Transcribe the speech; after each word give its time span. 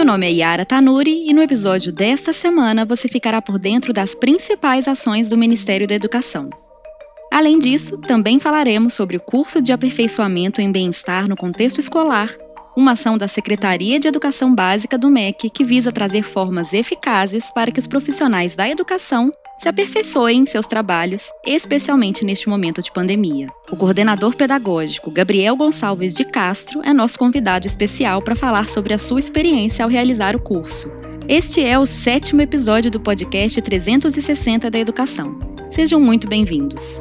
Meu 0.00 0.06
nome 0.06 0.26
é 0.26 0.32
Yara 0.32 0.64
Tanuri 0.64 1.28
e 1.28 1.34
no 1.34 1.42
episódio 1.42 1.92
desta 1.92 2.32
semana 2.32 2.86
você 2.86 3.06
ficará 3.06 3.42
por 3.42 3.58
dentro 3.58 3.92
das 3.92 4.14
principais 4.14 4.88
ações 4.88 5.28
do 5.28 5.36
Ministério 5.36 5.86
da 5.86 5.94
Educação. 5.94 6.48
Além 7.30 7.58
disso, 7.58 7.98
também 7.98 8.40
falaremos 8.40 8.94
sobre 8.94 9.18
o 9.18 9.20
curso 9.20 9.60
de 9.60 9.74
aperfeiçoamento 9.74 10.62
em 10.62 10.72
bem-estar 10.72 11.28
no 11.28 11.36
contexto 11.36 11.80
escolar, 11.80 12.30
uma 12.74 12.92
ação 12.92 13.18
da 13.18 13.28
Secretaria 13.28 14.00
de 14.00 14.08
Educação 14.08 14.54
Básica 14.54 14.96
do 14.96 15.10
MEC 15.10 15.50
que 15.50 15.64
visa 15.64 15.92
trazer 15.92 16.22
formas 16.22 16.72
eficazes 16.72 17.50
para 17.50 17.70
que 17.70 17.78
os 17.78 17.86
profissionais 17.86 18.56
da 18.56 18.66
educação 18.66 19.30
se 19.60 19.68
aperfeiçoem 19.68 20.40
em 20.40 20.46
seus 20.46 20.66
trabalhos, 20.66 21.30
especialmente 21.44 22.24
neste 22.24 22.48
momento 22.48 22.80
de 22.80 22.90
pandemia. 22.90 23.46
O 23.70 23.76
coordenador 23.76 24.34
pedagógico 24.34 25.10
Gabriel 25.10 25.54
Gonçalves 25.54 26.14
de 26.14 26.24
Castro 26.24 26.80
é 26.82 26.94
nosso 26.94 27.18
convidado 27.18 27.66
especial 27.66 28.22
para 28.22 28.34
falar 28.34 28.70
sobre 28.70 28.94
a 28.94 28.98
sua 28.98 29.20
experiência 29.20 29.84
ao 29.84 29.90
realizar 29.90 30.34
o 30.34 30.40
curso. 30.40 30.90
Este 31.28 31.62
é 31.62 31.78
o 31.78 31.84
sétimo 31.84 32.40
episódio 32.40 32.90
do 32.90 32.98
podcast 32.98 33.60
360 33.60 34.70
da 34.70 34.78
Educação. 34.78 35.38
Sejam 35.70 36.00
muito 36.00 36.26
bem-vindos. 36.26 36.98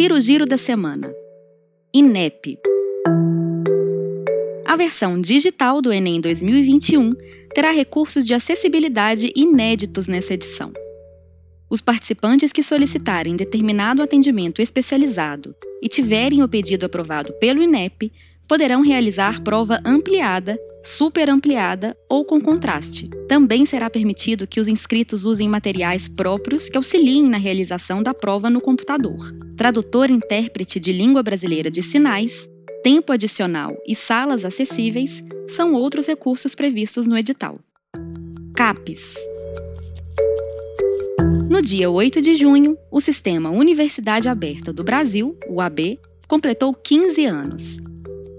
Confira 0.00 0.14
o 0.14 0.20
giro 0.22 0.46
da 0.46 0.56
semana. 0.56 1.12
INEP. 1.92 2.56
A 4.66 4.74
versão 4.74 5.20
digital 5.20 5.82
do 5.82 5.92
Enem 5.92 6.22
2021 6.22 7.10
terá 7.54 7.70
recursos 7.70 8.24
de 8.24 8.32
acessibilidade 8.32 9.30
inéditos 9.36 10.06
nessa 10.06 10.32
edição. 10.32 10.72
Os 11.68 11.82
participantes 11.82 12.50
que 12.50 12.62
solicitarem 12.62 13.36
determinado 13.36 14.00
atendimento 14.00 14.62
especializado 14.62 15.54
e 15.82 15.86
tiverem 15.86 16.42
o 16.42 16.48
pedido 16.48 16.86
aprovado 16.86 17.34
pelo 17.34 17.62
INEP 17.62 18.10
poderão 18.48 18.80
realizar 18.80 19.42
prova 19.42 19.82
ampliada, 19.84 20.58
super 20.82 21.28
ampliada 21.28 21.96
ou 22.08 22.24
com 22.24 22.40
contraste. 22.40 23.08
Também 23.28 23.66
será 23.66 23.90
permitido 23.90 24.46
que 24.46 24.60
os 24.60 24.68
inscritos 24.68 25.24
usem 25.24 25.48
materiais 25.48 26.08
próprios 26.08 26.68
que 26.68 26.76
auxiliem 26.76 27.28
na 27.28 27.36
realização 27.36 28.02
da 28.02 28.14
prova 28.14 28.48
no 28.48 28.60
computador. 28.60 29.18
Tradutor-intérprete 29.56 30.80
de 30.80 30.92
língua 30.92 31.22
brasileira 31.22 31.70
de 31.70 31.82
sinais, 31.82 32.48
tempo 32.82 33.12
adicional 33.12 33.76
e 33.86 33.94
salas 33.94 34.44
acessíveis 34.44 35.22
são 35.48 35.74
outros 35.74 36.06
recursos 36.06 36.54
previstos 36.54 37.06
no 37.06 37.16
edital. 37.16 37.58
CAPES 38.54 39.14
no 41.50 41.60
dia 41.60 41.90
8 41.90 42.22
de 42.22 42.36
junho, 42.36 42.78
o 42.90 43.00
Sistema 43.00 43.50
Universidade 43.50 44.28
Aberta 44.28 44.72
do 44.72 44.82
Brasil, 44.82 45.36
o 45.48 45.60
AB, 45.60 45.98
completou 46.28 46.72
15 46.72 47.26
anos. 47.26 47.76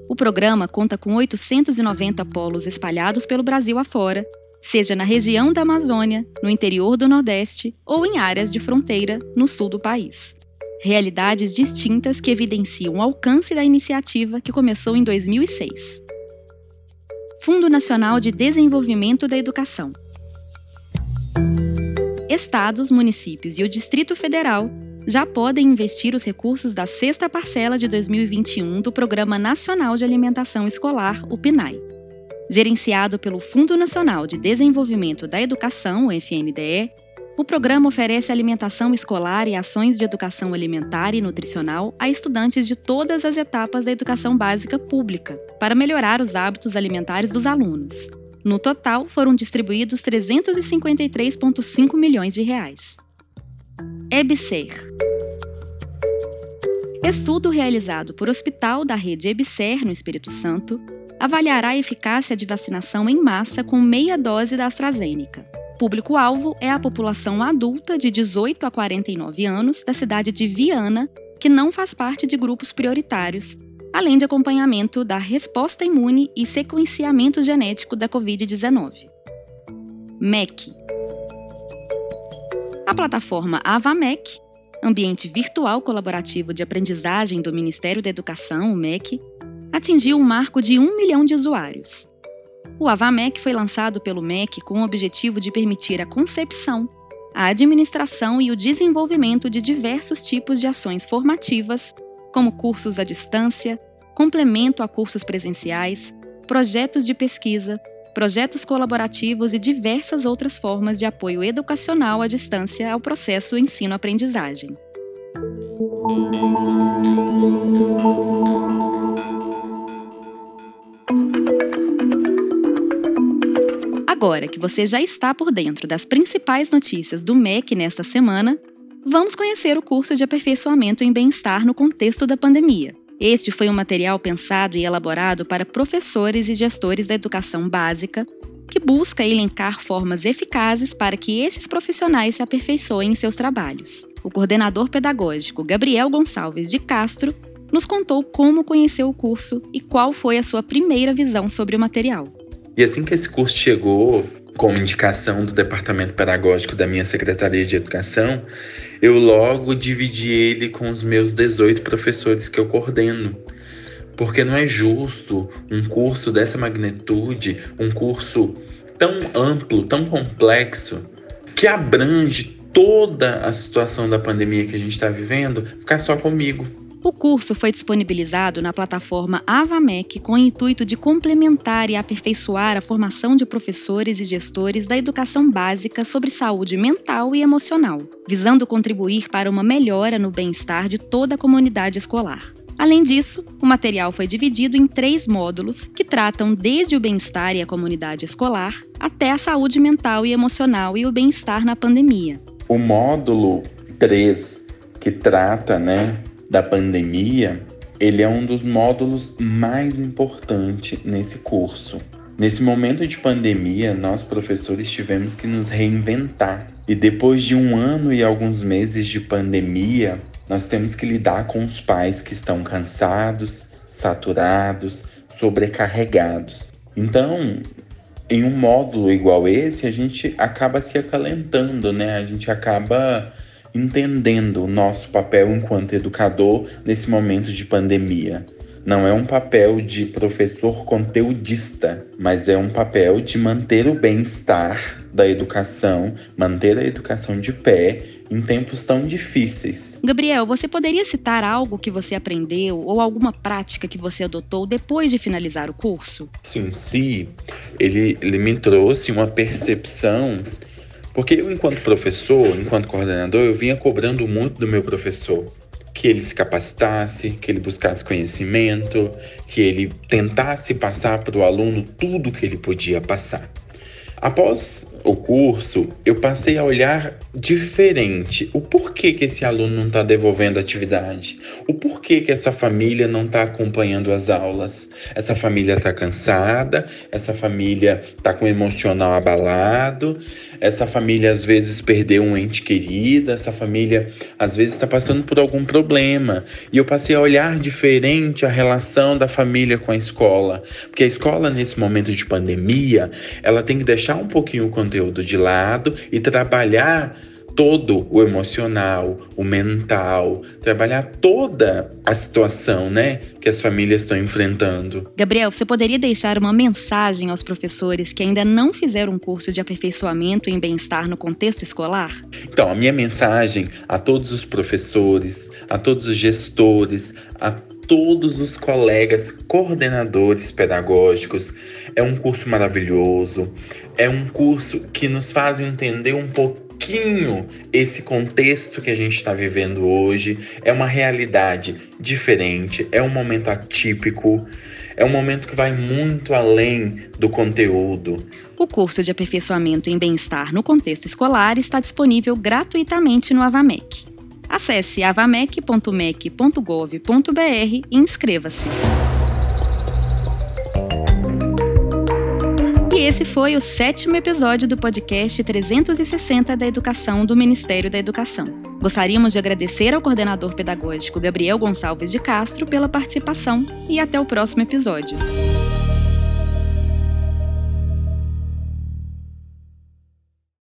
O 0.09 0.15
programa 0.15 0.67
conta 0.67 0.97
com 0.97 1.15
890 1.15 2.25
polos 2.25 2.67
espalhados 2.67 3.25
pelo 3.25 3.43
Brasil 3.43 3.77
afora, 3.77 4.25
seja 4.61 4.95
na 4.95 5.03
região 5.03 5.51
da 5.51 5.61
Amazônia, 5.61 6.25
no 6.43 6.49
interior 6.49 6.97
do 6.97 7.07
Nordeste 7.07 7.73
ou 7.85 8.05
em 8.05 8.17
áreas 8.17 8.51
de 8.51 8.59
fronteira 8.59 9.19
no 9.35 9.47
sul 9.47 9.69
do 9.69 9.79
país. 9.79 10.35
Realidades 10.83 11.53
distintas 11.53 12.19
que 12.19 12.31
evidenciam 12.31 12.95
o 12.95 13.01
alcance 13.01 13.53
da 13.53 13.63
iniciativa 13.63 14.41
que 14.41 14.51
começou 14.51 14.95
em 14.95 15.03
2006. 15.03 16.01
Fundo 17.41 17.69
Nacional 17.69 18.19
de 18.19 18.31
Desenvolvimento 18.31 19.27
da 19.27 19.37
Educação. 19.37 19.91
Estados, 22.29 22.89
municípios 22.91 23.59
e 23.59 23.63
o 23.63 23.69
Distrito 23.69 24.15
Federal 24.15 24.69
já 25.07 25.25
podem 25.25 25.67
investir 25.67 26.13
os 26.13 26.23
recursos 26.23 26.73
da 26.73 26.85
sexta 26.85 27.29
parcela 27.29 27.77
de 27.77 27.87
2021 27.87 28.81
do 28.81 28.91
Programa 28.91 29.39
Nacional 29.39 29.95
de 29.97 30.03
Alimentação 30.03 30.67
Escolar, 30.67 31.23
o 31.29 31.37
PNAE. 31.37 31.81
Gerenciado 32.49 33.17
pelo 33.17 33.39
Fundo 33.39 33.77
Nacional 33.77 34.27
de 34.27 34.37
Desenvolvimento 34.37 35.25
da 35.25 35.41
Educação, 35.41 36.07
o 36.07 36.11
FNDE, 36.11 36.91
o 37.37 37.45
programa 37.45 37.87
oferece 37.87 38.31
alimentação 38.31 38.93
escolar 38.93 39.47
e 39.47 39.55
ações 39.55 39.97
de 39.97 40.03
educação 40.03 40.53
alimentar 40.53 41.15
e 41.15 41.21
nutricional 41.21 41.95
a 41.97 42.09
estudantes 42.09 42.67
de 42.67 42.75
todas 42.75 43.23
as 43.23 43.37
etapas 43.37 43.85
da 43.85 43.91
educação 43.91 44.37
básica 44.37 44.77
pública, 44.77 45.35
para 45.59 45.73
melhorar 45.73 46.21
os 46.21 46.35
hábitos 46.35 46.75
alimentares 46.75 47.31
dos 47.31 47.45
alunos. 47.45 48.09
No 48.43 48.59
total, 48.59 49.07
foram 49.07 49.33
distribuídos 49.33 50.01
353,5 50.01 51.95
milhões 51.97 52.33
de 52.33 52.41
reais. 52.41 52.97
EBSER. 54.13 54.67
Estudo 57.01 57.49
realizado 57.49 58.13
por 58.13 58.27
Hospital 58.27 58.83
da 58.83 58.93
Rede 58.93 59.29
EBSER, 59.29 59.85
no 59.85 59.91
Espírito 59.93 60.29
Santo, 60.29 60.77
avaliará 61.17 61.69
a 61.69 61.77
eficácia 61.77 62.35
de 62.35 62.45
vacinação 62.45 63.07
em 63.07 63.15
massa 63.15 63.63
com 63.63 63.79
meia 63.79 64.17
dose 64.17 64.57
da 64.57 64.65
AstraZeneca. 64.65 65.49
Público-alvo 65.79 66.57
é 66.59 66.69
a 66.69 66.77
população 66.77 67.41
adulta 67.41 67.97
de 67.97 68.11
18 68.11 68.65
a 68.65 68.69
49 68.69 69.45
anos 69.45 69.81
da 69.81 69.93
cidade 69.93 70.29
de 70.29 70.45
Viana, 70.45 71.09
que 71.39 71.47
não 71.47 71.71
faz 71.71 71.93
parte 71.93 72.27
de 72.27 72.35
grupos 72.35 72.73
prioritários, 72.73 73.57
além 73.93 74.17
de 74.17 74.25
acompanhamento 74.25 75.05
da 75.05 75.17
resposta 75.17 75.85
imune 75.85 76.29
e 76.35 76.45
sequenciamento 76.45 77.41
genético 77.41 77.95
da 77.95 78.09
Covid-19. 78.09 79.07
MEC 80.19 80.73
a 82.91 82.93
plataforma 82.93 83.61
AvaMec, 83.63 84.37
ambiente 84.83 85.29
virtual 85.29 85.81
colaborativo 85.81 86.53
de 86.53 86.61
aprendizagem 86.61 87.41
do 87.41 87.53
Ministério 87.53 88.01
da 88.01 88.09
Educação, 88.09 88.73
o 88.73 88.75
MEC, 88.75 89.17
atingiu 89.71 90.17
um 90.17 90.23
marco 90.23 90.61
de 90.61 90.77
um 90.77 90.97
milhão 90.97 91.23
de 91.23 91.33
usuários. 91.33 92.09
O 92.77 92.89
AvaMec 92.89 93.39
foi 93.39 93.53
lançado 93.53 94.01
pelo 94.01 94.21
MEC 94.21 94.59
com 94.59 94.81
o 94.81 94.83
objetivo 94.83 95.39
de 95.39 95.53
permitir 95.53 96.01
a 96.01 96.05
concepção, 96.05 96.89
a 97.33 97.45
administração 97.45 98.41
e 98.41 98.51
o 98.51 98.57
desenvolvimento 98.57 99.49
de 99.49 99.61
diversos 99.61 100.23
tipos 100.23 100.59
de 100.59 100.67
ações 100.67 101.05
formativas, 101.05 101.95
como 102.33 102.51
cursos 102.51 102.99
à 102.99 103.05
distância, 103.05 103.79
complemento 104.13 104.83
a 104.83 104.87
cursos 104.89 105.23
presenciais, 105.23 106.13
projetos 106.45 107.05
de 107.05 107.13
pesquisa, 107.13 107.79
projetos 108.13 108.65
colaborativos 108.65 109.53
e 109.53 109.59
diversas 109.59 110.25
outras 110.25 110.57
formas 110.57 110.99
de 110.99 111.05
apoio 111.05 111.43
educacional 111.43 112.21
à 112.21 112.27
distância 112.27 112.91
ao 112.91 112.99
processo 112.99 113.57
ensino-aprendizagem. 113.57 114.77
Agora 124.07 124.47
que 124.47 124.59
você 124.59 124.85
já 124.85 125.01
está 125.01 125.33
por 125.33 125.51
dentro 125.51 125.87
das 125.87 126.05
principais 126.05 126.69
notícias 126.69 127.23
do 127.23 127.33
MEC 127.33 127.73
nesta 127.73 128.03
semana, 128.03 128.59
vamos 129.03 129.35
conhecer 129.35 129.77
o 129.77 129.81
curso 129.81 130.15
de 130.15 130.23
aperfeiçoamento 130.23 131.03
em 131.03 131.11
bem-estar 131.11 131.65
no 131.65 131.73
contexto 131.73 132.27
da 132.27 132.37
pandemia. 132.37 133.00
Este 133.23 133.51
foi 133.51 133.69
um 133.69 133.73
material 133.73 134.17
pensado 134.17 134.75
e 134.75 134.83
elaborado 134.83 135.45
para 135.45 135.63
professores 135.63 136.49
e 136.49 136.55
gestores 136.55 137.05
da 137.05 137.13
educação 137.13 137.69
básica, 137.69 138.25
que 138.67 138.79
busca 138.79 139.23
elencar 139.23 139.79
formas 139.79 140.25
eficazes 140.25 140.91
para 140.91 141.15
que 141.15 141.41
esses 141.41 141.67
profissionais 141.67 142.37
se 142.37 142.41
aperfeiçoem 142.41 143.11
em 143.11 143.15
seus 143.15 143.35
trabalhos. 143.35 144.07
O 144.23 144.31
coordenador 144.31 144.89
pedagógico 144.89 145.63
Gabriel 145.63 146.09
Gonçalves 146.09 146.67
de 146.67 146.79
Castro 146.79 147.31
nos 147.71 147.85
contou 147.85 148.23
como 148.23 148.63
conheceu 148.63 149.07
o 149.07 149.13
curso 149.13 149.61
e 149.71 149.79
qual 149.79 150.11
foi 150.11 150.39
a 150.39 150.43
sua 150.43 150.63
primeira 150.63 151.13
visão 151.13 151.47
sobre 151.47 151.75
o 151.75 151.79
material. 151.79 152.27
E 152.75 152.81
assim 152.81 153.05
que 153.05 153.13
esse 153.13 153.29
curso 153.29 153.55
chegou, 153.55 154.25
como 154.57 154.77
indicação 154.77 155.45
do 155.45 155.53
departamento 155.53 156.13
pedagógico 156.13 156.75
da 156.75 156.85
minha 156.85 157.05
secretaria 157.05 157.65
de 157.65 157.75
educação, 157.75 158.43
eu 159.01 159.17
logo 159.17 159.73
dividi 159.73 160.31
ele 160.31 160.69
com 160.69 160.89
os 160.89 161.03
meus 161.03 161.33
18 161.33 161.81
professores 161.81 162.49
que 162.49 162.59
eu 162.59 162.67
coordeno. 162.67 163.35
Porque 164.15 164.43
não 164.43 164.55
é 164.55 164.67
justo 164.67 165.49
um 165.71 165.83
curso 165.85 166.31
dessa 166.31 166.57
magnitude, 166.57 167.57
um 167.79 167.89
curso 167.89 168.55
tão 168.99 169.19
amplo, 169.33 169.83
tão 169.83 170.05
complexo, 170.05 171.03
que 171.55 171.65
abrange 171.65 172.59
toda 172.73 173.37
a 173.37 173.51
situação 173.51 174.09
da 174.09 174.19
pandemia 174.19 174.65
que 174.65 174.75
a 174.75 174.79
gente 174.79 174.91
está 174.91 175.09
vivendo, 175.09 175.65
ficar 175.65 175.99
só 175.99 176.15
comigo. 176.15 176.67
O 177.03 177.11
curso 177.11 177.55
foi 177.55 177.71
disponibilizado 177.71 178.61
na 178.61 178.71
plataforma 178.71 179.41
AvaMec 179.47 180.19
com 180.19 180.33
o 180.33 180.37
intuito 180.37 180.85
de 180.85 180.95
complementar 180.95 181.89
e 181.89 181.95
aperfeiçoar 181.95 182.77
a 182.77 182.81
formação 182.81 183.35
de 183.35 183.43
professores 183.43 184.19
e 184.19 184.23
gestores 184.23 184.85
da 184.85 184.95
educação 184.95 185.49
básica 185.49 186.05
sobre 186.05 186.29
saúde 186.29 186.77
mental 186.77 187.35
e 187.35 187.41
emocional, 187.41 188.03
visando 188.27 188.67
contribuir 188.67 189.29
para 189.29 189.49
uma 189.49 189.63
melhora 189.63 190.19
no 190.19 190.29
bem-estar 190.29 190.87
de 190.87 190.99
toda 190.99 191.33
a 191.33 191.37
comunidade 191.39 191.97
escolar. 191.97 192.53
Além 192.77 193.01
disso, 193.01 193.43
o 193.59 193.65
material 193.65 194.11
foi 194.11 194.27
dividido 194.27 194.77
em 194.77 194.85
três 194.85 195.27
módulos 195.27 195.85
que 195.85 196.03
tratam 196.03 196.53
desde 196.53 196.95
o 196.95 196.99
bem-estar 196.99 197.55
e 197.55 197.63
a 197.63 197.65
comunidade 197.65 198.25
escolar 198.25 198.75
até 198.99 199.31
a 199.31 199.39
saúde 199.39 199.79
mental 199.79 200.23
e 200.23 200.33
emocional 200.33 200.95
e 200.95 201.07
o 201.07 201.11
bem-estar 201.11 201.65
na 201.65 201.75
pandemia. 201.75 202.39
O 202.67 202.77
módulo 202.77 203.63
3, 203.97 204.61
que 204.99 205.11
trata 205.11 205.79
né, 205.79 206.21
da 206.51 206.61
pandemia, 206.61 207.61
ele 207.97 208.21
é 208.21 208.27
um 208.27 208.45
dos 208.45 208.61
módulos 208.61 209.33
mais 209.39 209.97
importantes 209.97 210.99
nesse 211.05 211.37
curso. 211.37 211.97
Nesse 212.37 212.61
momento 212.61 213.07
de 213.07 213.17
pandemia, 213.17 213.93
nós 213.93 214.21
professores 214.21 214.91
tivemos 214.91 215.33
que 215.33 215.47
nos 215.47 215.69
reinventar. 215.69 216.67
E 216.85 216.93
depois 216.93 217.41
de 217.41 217.55
um 217.55 217.77
ano 217.77 218.11
e 218.11 218.21
alguns 218.21 218.61
meses 218.61 219.07
de 219.07 219.21
pandemia, 219.21 220.19
nós 220.49 220.65
temos 220.65 220.93
que 220.93 221.05
lidar 221.05 221.47
com 221.47 221.63
os 221.63 221.79
pais 221.79 222.21
que 222.21 222.33
estão 222.33 222.63
cansados, 222.63 223.63
saturados, 223.87 225.05
sobrecarregados. 225.29 226.73
Então, 226.97 227.61
em 228.29 228.43
um 228.43 228.51
módulo 228.51 229.09
igual 229.09 229.47
esse, 229.47 229.87
a 229.87 229.91
gente 229.91 230.35
acaba 230.37 230.81
se 230.81 230.97
acalentando, 230.97 231.93
né? 231.93 232.17
A 232.17 232.25
gente 232.25 232.51
acaba 232.51 233.31
entendendo 233.73 234.63
o 234.63 234.67
nosso 234.67 235.09
papel 235.09 235.55
enquanto 235.55 235.93
educador 235.93 236.67
nesse 236.85 237.09
momento 237.09 237.51
de 237.51 237.65
pandemia. 237.65 238.45
Não 238.83 239.05
é 239.05 239.13
um 239.13 239.25
papel 239.25 239.79
de 239.79 240.07
professor 240.07 240.85
conteudista, 240.85 242.03
mas 242.17 242.47
é 242.47 242.57
um 242.57 242.67
papel 242.67 243.21
de 243.21 243.37
manter 243.37 243.87
o 243.87 243.93
bem-estar 243.93 245.03
da 245.13 245.27
educação, 245.27 246.15
manter 246.35 246.79
a 246.79 246.83
educação 246.83 247.39
de 247.39 247.53
pé 247.53 247.99
em 248.31 248.41
tempos 248.41 248.83
tão 248.83 249.01
difíceis. 249.01 249.99
Gabriel, 250.03 250.45
você 250.45 250.67
poderia 250.67 251.05
citar 251.05 251.43
algo 251.43 251.77
que 251.77 251.91
você 251.91 252.15
aprendeu 252.15 252.79
ou 252.79 253.01
alguma 253.01 253.31
prática 253.31 253.87
que 253.87 253.97
você 253.97 254.23
adotou 254.23 254.65
depois 254.65 255.11
de 255.11 255.19
finalizar 255.19 255.69
o 255.69 255.73
curso? 255.73 256.29
Sim, 256.41 256.71
sim. 256.71 257.27
Ele, 257.79 258.17
ele 258.21 258.39
me 258.39 258.57
trouxe 258.57 259.11
uma 259.11 259.27
percepção 259.27 260.39
porque 261.13 261.35
eu, 261.35 261.51
enquanto 261.51 261.81
professor, 261.81 262.57
enquanto 262.57 262.87
coordenador, 262.87 263.41
eu 263.41 263.53
vinha 263.53 263.75
cobrando 263.75 264.27
muito 264.27 264.59
do 264.59 264.67
meu 264.67 264.81
professor 264.81 265.51
que 265.93 266.07
ele 266.07 266.23
se 266.23 266.33
capacitasse, 266.33 267.31
que 267.31 267.51
ele 267.51 267.59
buscasse 267.59 268.03
conhecimento, 268.03 269.11
que 269.47 269.61
ele 269.61 269.89
tentasse 270.07 270.73
passar 270.73 271.19
para 271.19 271.37
o 271.37 271.43
aluno 271.43 271.83
tudo 271.83 272.31
que 272.31 272.45
ele 272.45 272.57
podia 272.57 273.01
passar. 273.01 273.49
Após 274.17 274.85
o 275.03 275.15
curso, 275.15 275.89
eu 276.05 276.15
passei 276.15 276.57
a 276.57 276.63
olhar 276.63 277.17
diferente 277.33 278.49
o 278.53 278.61
porquê 278.61 279.13
que 279.13 279.25
esse 279.25 279.43
aluno 279.45 279.75
não 279.75 279.87
está 279.87 280.03
devolvendo 280.03 280.59
atividade, 280.59 281.39
o 281.67 281.73
porquê 281.73 282.21
que 282.21 282.31
essa 282.31 282.51
família 282.51 283.07
não 283.07 283.25
está 283.25 283.43
acompanhando 283.43 284.11
as 284.11 284.29
aulas. 284.29 284.89
Essa 285.15 285.35
família 285.35 285.75
está 285.75 285.93
cansada, 285.93 286.85
essa 287.11 287.33
família 287.33 288.01
está 288.17 288.33
com 288.33 288.45
o 288.45 288.47
emocional 288.47 289.13
abalado, 289.13 290.17
essa 290.59 290.85
família 290.85 291.31
às 291.31 291.43
vezes 291.43 291.81
perdeu 291.81 292.23
um 292.23 292.37
ente 292.37 292.61
querido, 292.61 293.31
essa 293.31 293.51
família 293.51 294.09
às 294.37 294.55
vezes 294.55 294.73
está 294.73 294.85
passando 294.85 295.23
por 295.23 295.39
algum 295.39 295.65
problema. 295.65 296.45
E 296.71 296.77
eu 296.77 296.85
passei 296.85 297.15
a 297.15 297.19
olhar 297.19 297.59
diferente 297.59 298.45
a 298.45 298.49
relação 298.49 299.17
da 299.17 299.27
família 299.27 299.77
com 299.77 299.91
a 299.91 299.95
escola, 299.95 300.61
porque 300.89 301.03
a 301.03 301.07
escola 301.07 301.49
nesse 301.49 301.79
momento 301.79 302.11
de 302.11 302.25
pandemia, 302.25 303.09
ela 303.41 303.63
tem 303.63 303.77
que 303.77 303.83
deixar 303.83 304.15
um 304.15 304.27
pouquinho 304.27 304.67
o 304.67 304.69
conteúdo 304.91 305.23
de 305.23 305.37
lado 305.37 305.93
e 306.11 306.19
trabalhar 306.19 307.15
todo 307.55 308.07
o 308.09 308.21
emocional, 308.21 309.19
o 309.35 309.43
mental, 309.43 310.41
trabalhar 310.61 311.03
toda 311.19 311.93
a 312.05 312.15
situação, 312.15 312.89
né, 312.89 313.19
que 313.41 313.49
as 313.49 313.61
famílias 313.61 314.03
estão 314.03 314.17
enfrentando. 314.17 315.11
Gabriel, 315.17 315.51
você 315.51 315.65
poderia 315.65 315.99
deixar 315.99 316.37
uma 316.37 316.53
mensagem 316.53 317.29
aos 317.29 317.43
professores 317.43 318.13
que 318.13 318.23
ainda 318.23 318.45
não 318.45 318.71
fizeram 318.71 319.13
um 319.13 319.19
curso 319.19 319.51
de 319.51 319.59
aperfeiçoamento 319.59 320.49
em 320.49 320.59
bem-estar 320.59 321.09
no 321.09 321.17
contexto 321.17 321.63
escolar? 321.63 322.15
Então, 322.43 322.71
a 322.71 322.75
minha 322.75 322.93
mensagem 322.93 323.65
a 323.87 323.99
todos 323.99 324.31
os 324.31 324.45
professores, 324.45 325.49
a 325.69 325.77
todos 325.77 326.07
os 326.07 326.15
gestores, 326.15 327.13
a 327.39 327.51
todos 327.91 328.39
os 328.39 328.57
colegas 328.57 329.29
coordenadores 329.49 330.49
pedagógicos. 330.49 331.53
É 331.93 332.01
um 332.01 332.15
curso 332.15 332.47
maravilhoso, 332.47 333.53
é 333.97 334.07
um 334.07 334.29
curso 334.29 334.79
que 334.93 335.09
nos 335.09 335.29
faz 335.29 335.59
entender 335.59 336.13
um 336.13 336.29
pouquinho 336.29 337.45
esse 337.73 338.01
contexto 338.01 338.81
que 338.81 338.89
a 338.89 338.95
gente 338.95 339.17
está 339.17 339.33
vivendo 339.33 339.85
hoje. 339.85 340.39
É 340.63 340.71
uma 340.71 340.87
realidade 340.87 341.75
diferente, 341.99 342.87
é 342.93 343.01
um 343.01 343.09
momento 343.09 343.49
atípico, 343.49 344.47
é 344.95 345.03
um 345.03 345.09
momento 345.09 345.49
que 345.49 345.55
vai 345.55 345.75
muito 345.75 346.33
além 346.33 346.95
do 347.19 347.27
conteúdo. 347.27 348.15
O 348.57 348.67
curso 348.67 349.03
de 349.03 349.11
aperfeiçoamento 349.11 349.89
em 349.89 349.97
bem-estar 349.97 350.53
no 350.53 350.63
contexto 350.63 351.07
escolar 351.07 351.57
está 351.57 351.81
disponível 351.81 352.37
gratuitamente 352.37 353.33
no 353.33 353.41
Avamec. 353.41 354.10
Acesse 354.51 355.01
avamec.mec.gov.br 355.01 357.39
e 357.39 357.83
inscreva-se. 357.89 358.65
E 362.93 362.99
esse 362.99 363.23
foi 363.23 363.55
o 363.55 363.61
sétimo 363.61 364.17
episódio 364.17 364.67
do 364.67 364.75
podcast 364.75 365.41
360 365.41 366.57
da 366.57 366.67
Educação 366.67 367.25
do 367.25 367.33
Ministério 367.33 367.89
da 367.89 367.97
Educação. 367.97 368.45
Gostaríamos 368.81 369.31
de 369.31 369.39
agradecer 369.39 369.95
ao 369.95 370.01
coordenador 370.01 370.53
pedagógico 370.53 371.21
Gabriel 371.21 371.57
Gonçalves 371.57 372.11
de 372.11 372.19
Castro 372.19 372.65
pela 372.65 372.89
participação 372.89 373.65
e 373.87 374.01
até 374.01 374.19
o 374.19 374.25
próximo 374.25 374.63
episódio. 374.63 375.17